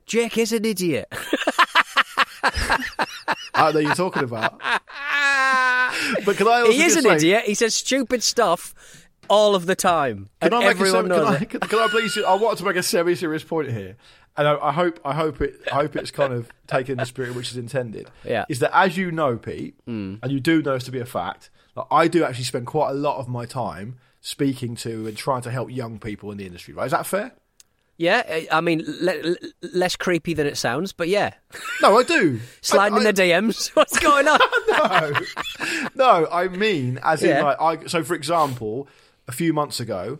Jake 0.06 0.36
is 0.36 0.52
an 0.52 0.64
idiot. 0.64 1.06
I 3.54 3.72
know 3.72 3.78
you're 3.78 3.94
talking 3.94 4.24
about. 4.24 4.58
but 6.24 6.36
can 6.36 6.46
I 6.48 6.60
also 6.60 6.72
he 6.72 6.82
is 6.82 6.96
an 6.96 7.02
say, 7.04 7.14
idiot. 7.16 7.44
He 7.44 7.54
says 7.54 7.74
stupid 7.74 8.22
stuff 8.22 8.74
all 9.28 9.54
of 9.54 9.66
the 9.66 9.74
time, 9.74 10.28
Can 10.40 10.52
I 10.54 10.64
everyone 10.64 11.08
knows 11.08 11.24
can 11.26 11.36
I, 11.36 11.44
can, 11.44 11.60
can 11.68 11.78
I 11.78 11.88
please? 11.88 12.18
I 12.18 12.34
want 12.34 12.58
to 12.58 12.64
make 12.64 12.76
a 12.76 12.82
semi-serious 12.82 13.44
point 13.44 13.70
here, 13.70 13.96
and 14.36 14.46
I, 14.48 14.56
I 14.60 14.72
hope 14.72 15.00
I 15.04 15.14
hope 15.14 15.40
it 15.40 15.60
I 15.70 15.76
hope 15.76 15.96
it's 15.96 16.10
kind 16.10 16.32
of 16.32 16.48
taken 16.66 16.98
the 16.98 17.06
spirit 17.06 17.34
which 17.34 17.50
is 17.50 17.56
intended. 17.56 18.10
Yeah. 18.24 18.44
is 18.48 18.58
that 18.60 18.76
as 18.76 18.96
you 18.96 19.10
know, 19.10 19.36
Pete, 19.36 19.74
hmm. 19.86 20.16
and 20.22 20.32
you 20.32 20.40
do 20.40 20.62
know 20.62 20.74
this 20.74 20.84
to 20.84 20.90
be 20.92 21.00
a 21.00 21.06
fact. 21.06 21.50
Like, 21.76 21.86
I 21.90 22.08
do 22.08 22.24
actually 22.24 22.44
spend 22.44 22.66
quite 22.66 22.90
a 22.90 22.94
lot 22.94 23.18
of 23.18 23.28
my 23.28 23.46
time 23.46 23.96
speaking 24.20 24.74
to 24.76 25.06
and 25.06 25.16
trying 25.16 25.42
to 25.42 25.50
help 25.50 25.70
young 25.70 25.98
people 25.98 26.30
in 26.30 26.38
the 26.38 26.46
industry. 26.46 26.72
Right? 26.74 26.86
Is 26.86 26.92
that 26.92 27.06
fair? 27.06 27.32
Yeah, 27.96 28.40
I- 28.50 28.60
mean, 28.60 28.82
le- 28.86 29.22
le- 29.22 29.36
less 29.72 29.94
creepy 29.94 30.34
than 30.34 30.48
it 30.48 30.56
sounds, 30.56 30.92
but 30.92 31.08
yeah, 31.08 31.34
No, 31.82 31.96
I 31.96 32.02
do. 32.02 32.40
sliding 32.60 32.98
in 32.98 33.04
the 33.04 33.12
DMs. 33.12 33.68
What's 33.76 34.00
going 34.00 34.26
on? 34.26 34.40
no, 34.68 35.12
no, 35.94 36.28
I 36.30 36.48
mean, 36.48 36.98
as 37.04 37.22
Yeah. 37.22 37.38
in, 37.38 37.44
like, 37.44 37.60
I, 37.60 37.86
so 37.86 38.02
for 38.02 38.14
example, 38.14 38.88
a 39.28 39.32
few 39.32 39.52
months 39.52 39.80
ago, 39.80 40.18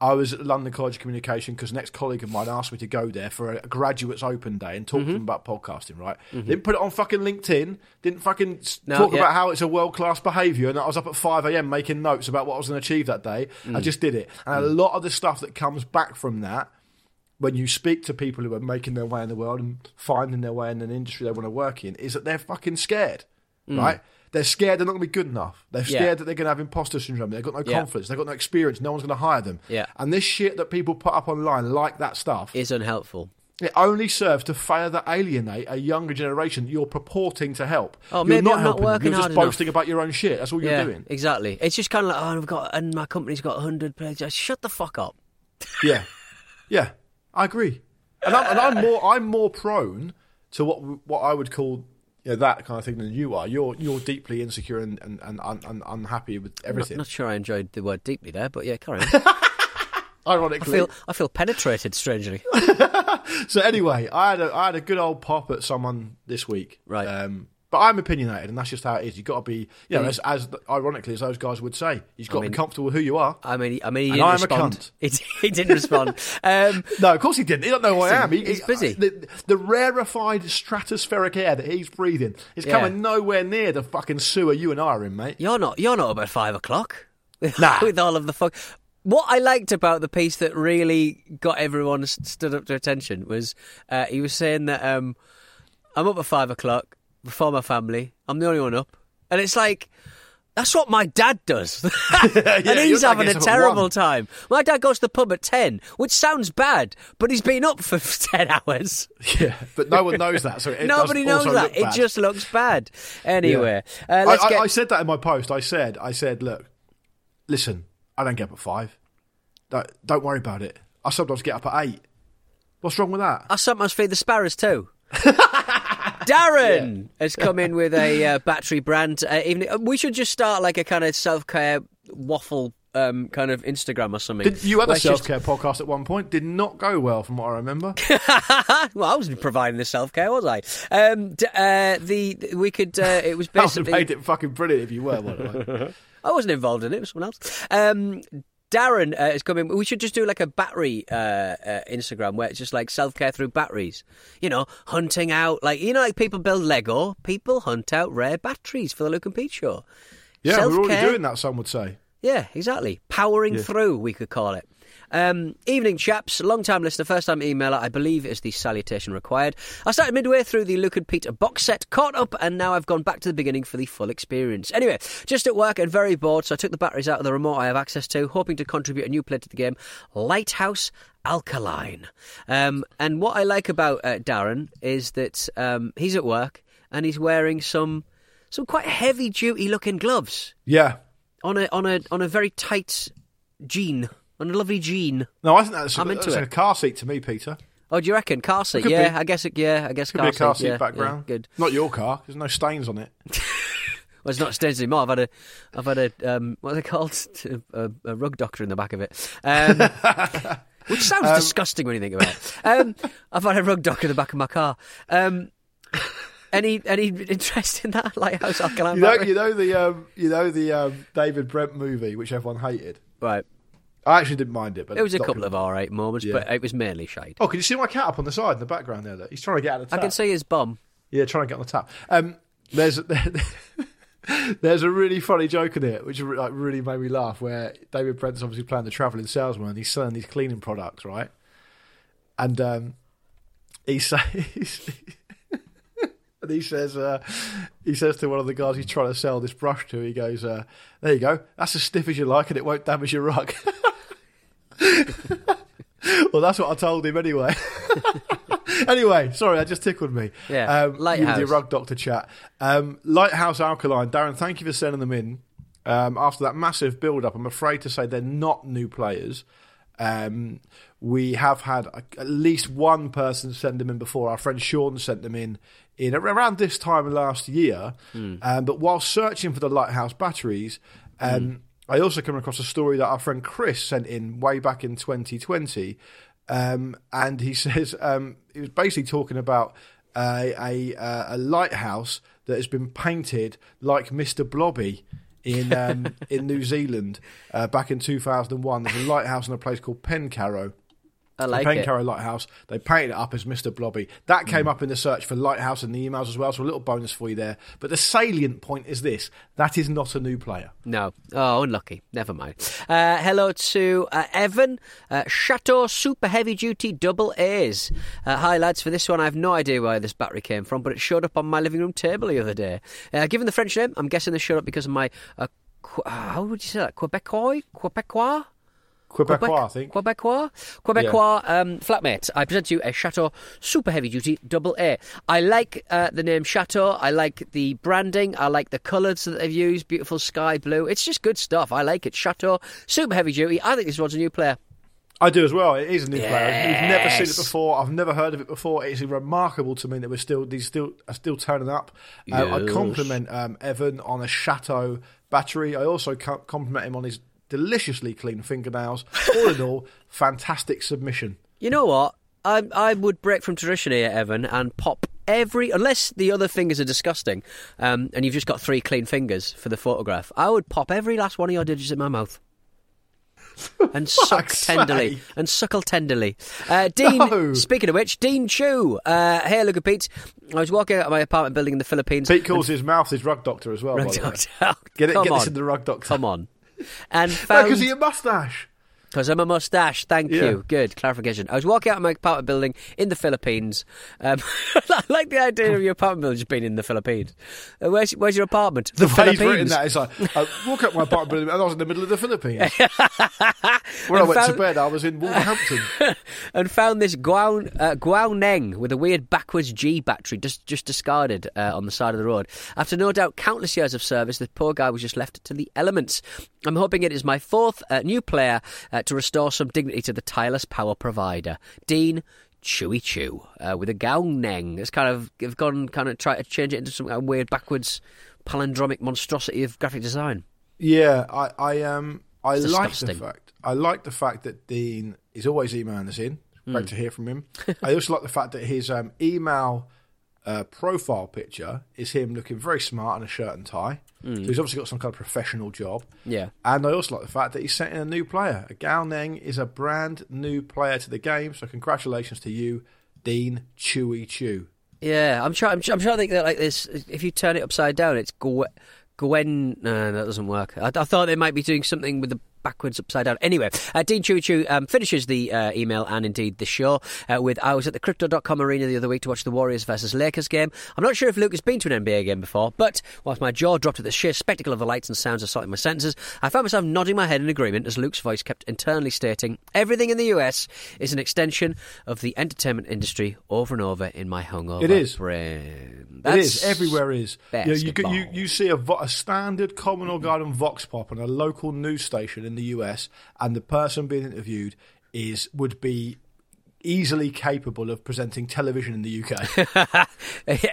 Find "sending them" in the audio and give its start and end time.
264.72-265.12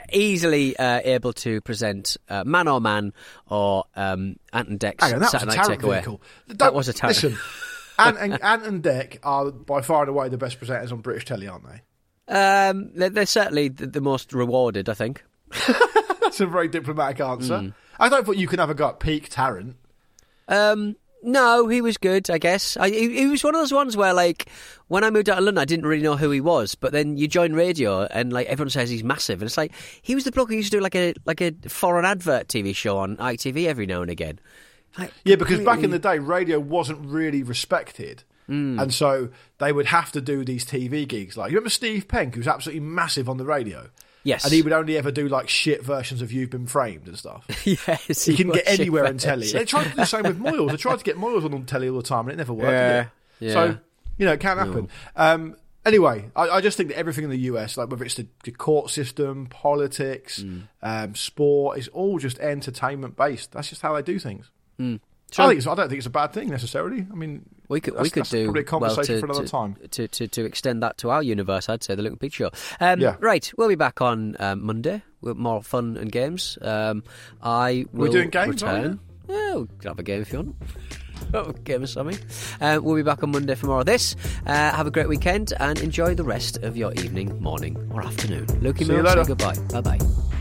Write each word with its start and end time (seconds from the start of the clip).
easily 0.12 0.76
uh, 0.78 1.00
able 1.04 1.32
to 1.34 1.62
present 1.62 2.18
uh, 2.30 2.44
Man 2.44 2.68
or 2.68 2.82
Man 2.82 3.14
or 3.50 3.86
um, 3.96 4.36
Ant 4.52 4.68
and 4.68 4.80
Dec's 4.80 5.04
Hang 5.04 5.14
on, 5.14 5.20
that 5.22 5.34
was 5.34 5.44
a 5.44 5.52
Saturday 5.52 5.78
Takeaway. 5.78 5.94
vehicle. 5.94 6.22
That 6.48 6.58
Don't- 6.58 6.74
was 6.74 6.90
a 6.90 6.94
Tarrant. 6.94 7.24
Listen, 7.24 7.40
Ant 7.98 8.18
and, 8.20 8.34
Ant 8.44 8.64
and 8.66 8.84
Dec 8.84 9.20
are 9.24 9.52
by 9.52 9.82
far 9.82 10.02
and 10.02 10.10
away 10.10 10.28
the 10.30 10.38
best 10.38 10.60
presenters 10.60 10.92
on 10.92 11.00
British 11.00 11.26
telly, 11.26 11.48
aren't 11.48 11.66
they? 11.68 11.82
Um, 12.28 12.92
they're, 12.94 13.10
they're 13.10 13.26
certainly 13.26 13.70
the, 13.70 13.88
the 13.88 14.02
most 14.02 14.34
rewarded, 14.34 14.90
I 14.90 14.94
think. 14.94 15.24
That's 16.22 16.40
a 16.40 16.46
very 16.46 16.68
diplomatic 16.68 17.20
answer. 17.20 17.60
Hmm. 17.60 17.70
I 18.00 18.10
don't 18.10 18.26
think 18.26 18.38
you 18.38 18.48
can 18.48 18.60
have 18.60 18.70
a 18.70 18.74
go 18.74 18.90
at 18.90 19.00
peak 19.00 19.30
Tarrant. 19.30 19.76
Um, 20.48 20.96
no, 21.24 21.68
he 21.68 21.82
was 21.82 21.98
good, 21.98 22.30
I 22.30 22.38
guess. 22.38 22.78
I, 22.78 22.90
he, 22.90 23.20
he 23.20 23.28
was 23.28 23.44
one 23.44 23.56
of 23.56 23.62
those 23.62 23.74
ones 23.74 23.96
where, 23.96 24.14
like, 24.14 24.48
when 24.88 25.04
I 25.04 25.10
moved 25.10 25.30
out 25.30 25.38
of 25.38 25.44
London, 25.44 25.62
I 25.62 25.66
didn't 25.66 25.86
really 25.86 26.04
know 26.04 26.18
who 26.18 26.32
he 26.32 26.42
was. 26.42 26.76
But 26.76 26.92
then 26.92 27.18
you 27.18 27.28
join 27.28 27.54
radio, 27.54 28.04
and 28.04 28.34
like 28.34 28.48
everyone 28.48 28.70
says 28.70 28.90
he's 28.90 29.04
massive, 29.04 29.42
and 29.42 29.48
it's 29.48 29.58
like 29.58 29.74
he 30.02 30.16
was 30.16 30.24
the 30.24 30.32
bloke 30.32 30.50
who 30.50 30.56
used 30.56 30.72
to 30.72 30.78
do 30.78 30.82
like 30.82 30.96
a 30.96 31.14
like 31.26 31.42
a 31.42 31.54
foreign 31.68 32.06
advert 32.06 32.48
TV 32.48 32.76
show 32.76 32.98
on 32.98 33.18
ITV 33.18 33.68
every 33.68 33.86
now 33.86 34.02
and 34.02 34.12
again. 34.12 34.40
Like, 34.98 35.14
Yeah, 35.24 35.36
because 35.36 35.60
back 35.62 35.84
in 35.84 35.92
the 35.92 36.00
day, 36.00 36.20
radio 36.20 36.60
wasn't 36.60 37.06
really 37.06 37.44
respected. 37.44 38.24
Mm. 38.50 38.82
And 38.82 38.94
so 38.94 39.30
they 39.60 39.72
would 39.72 39.86
have 39.86 40.12
to 40.12 40.22
do 40.22 40.44
these 40.44 40.66
TV 40.66 41.08
gigs. 41.08 41.38
Like, 41.38 41.52
you 41.52 41.56
remember 41.56 41.70
Steve 41.70 42.08
Penk, 42.08 42.34
who 42.34 42.42
was 42.42 42.48
absolutely 42.48 42.82
massive 42.82 43.30
on 43.30 43.38
the 43.38 43.46
radio? 43.46 43.90
Yes. 44.24 44.44
And 44.44 44.54
he 44.54 44.62
would 44.62 44.74
only 44.74 44.98
ever 44.98 45.12
do 45.12 45.28
like 45.28 45.50
shit 45.50 45.84
versions 45.84 46.22
of 46.22 46.32
You've 46.32 46.50
Been 46.52 46.68
Framed 46.68 47.08
and 47.08 47.18
stuff. 47.18 47.46
yes, 47.66 48.26
He 48.26 48.32
he 48.32 48.38
couldn't 48.38 48.54
get 48.54 48.68
anywhere 48.68 49.06
in 49.06 49.18
shit 49.18 49.22
telly. 49.22 49.52
They 49.52 49.66
tried 49.66 49.84
to 49.86 49.90
do 49.90 49.96
the 49.96 50.06
same 50.06 50.24
with 50.24 50.40
Moyles. 50.40 50.70
They 50.72 50.78
tried 50.78 51.00
to 51.00 51.04
get 51.04 51.18
Moyles 51.18 51.44
on 51.52 51.66
telly 51.66 51.90
all 51.90 51.98
the 51.98 52.04
time 52.04 52.26
and 52.28 52.32
it 52.34 52.38
never 52.38 52.54
worked. 52.54 52.70
Yeah, 52.72 53.06
yeah. 53.40 53.54
So, 53.54 53.78
you 54.18 54.26
know, 54.28 54.34
it 54.34 54.40
can 54.40 54.58
happen. 54.60 54.90
Um, 55.16 55.56
anyway, 55.86 56.30
I, 56.36 56.50
I 56.50 56.62
just 56.62 56.78
think 56.78 56.90
that 56.90 56.98
everything 56.98 57.24
in 57.24 57.30
the 57.32 57.40
US, 57.40 57.78
like 57.78 57.90
whether 57.90 58.06
it's 58.06 58.16
the, 58.16 58.28
the 58.44 58.52
court 58.52 58.92
system, 58.92 59.48
politics, 59.48 60.44
Mm. 60.44 60.68
um, 60.84 61.16
sport, 61.16 61.80
is 61.80 61.88
all 61.88 62.20
just 62.20 62.38
entertainment 62.40 63.16
based. 63.16 63.52
That's 63.54 63.70
just 63.70 63.82
how 63.82 63.94
they 63.96 64.02
do 64.04 64.20
things. 64.20 64.50
So- 65.32 65.44
I, 65.44 65.50
think 65.50 65.66
I 65.68 65.76
don't 65.76 65.88
think 65.90 65.98
it's 65.98 66.08
a 66.08 66.10
bad 66.12 66.34
thing 66.34 66.50
necessarily. 66.50 67.06
I 67.12 67.16
mean, 67.16 67.46
We 67.70 67.80
could 67.80 68.00
we 68.00 68.10
could 68.10 68.26
do 68.26 68.46
probably 68.46 68.62
a 68.62 68.66
conversation 68.66 68.98
well, 68.98 69.06
to, 69.06 69.20
for 69.20 69.26
another 69.26 69.46
to, 69.46 69.50
time. 69.52 69.76
To, 69.92 70.08
to 70.08 70.28
to 70.28 70.46
extend 70.46 70.84
that 70.84 70.98
to 71.00 71.10
our 71.10 71.24
universe. 71.24 71.70
I'd 71.70 71.84
say 71.84 71.96
the 71.96 72.06
and 72.06 72.20
Pete 72.20 72.34
show. 72.34 72.52
Um, 72.80 73.00
Yeah. 73.00 73.16
Right, 73.20 73.50
we'll 73.58 73.70
be 73.70 73.76
back 73.76 74.02
on 74.02 74.36
um, 74.40 74.66
Monday 74.66 75.04
with 75.22 75.38
more 75.38 75.64
fun 75.64 75.96
and 75.98 76.12
games. 76.12 76.58
Um, 76.62 77.04
I 77.42 77.86
We're 77.94 78.10
doing 78.10 78.30
games, 78.30 78.62
aren't 78.62 78.78
return. 78.84 79.00
Yeah, 79.30 79.56
we 79.56 79.68
can 79.80 79.88
have 79.90 80.00
a 80.00 80.04
game 80.04 80.22
if 80.22 80.32
you 80.34 80.40
want. 80.40 80.56
Oh, 81.36 81.52
game 81.52 81.84
of 81.84 81.90
something. 81.90 82.18
Uh, 82.60 82.80
we'll 82.82 82.96
be 82.96 83.04
back 83.04 83.22
on 83.22 83.30
Monday 83.32 83.54
for 83.54 83.68
more 83.68 83.82
of 83.82 83.86
this. 83.86 84.16
Uh, 84.46 84.72
have 84.72 84.88
a 84.88 84.92
great 84.92 85.08
weekend 85.08 85.54
and 85.60 85.80
enjoy 85.80 86.16
the 86.16 86.24
rest 86.24 86.58
of 86.58 86.76
your 86.76 86.92
evening, 86.94 87.40
morning, 87.40 87.78
or 87.94 88.02
afternoon. 88.02 88.48
Lukey 88.48 88.80
See 88.80 88.86
you 88.86 89.04
Mills, 89.04 89.14
say 89.14 89.20
later. 89.20 89.36
goodbye. 89.36 89.56
Bye 89.72 89.98
bye. 89.98 90.41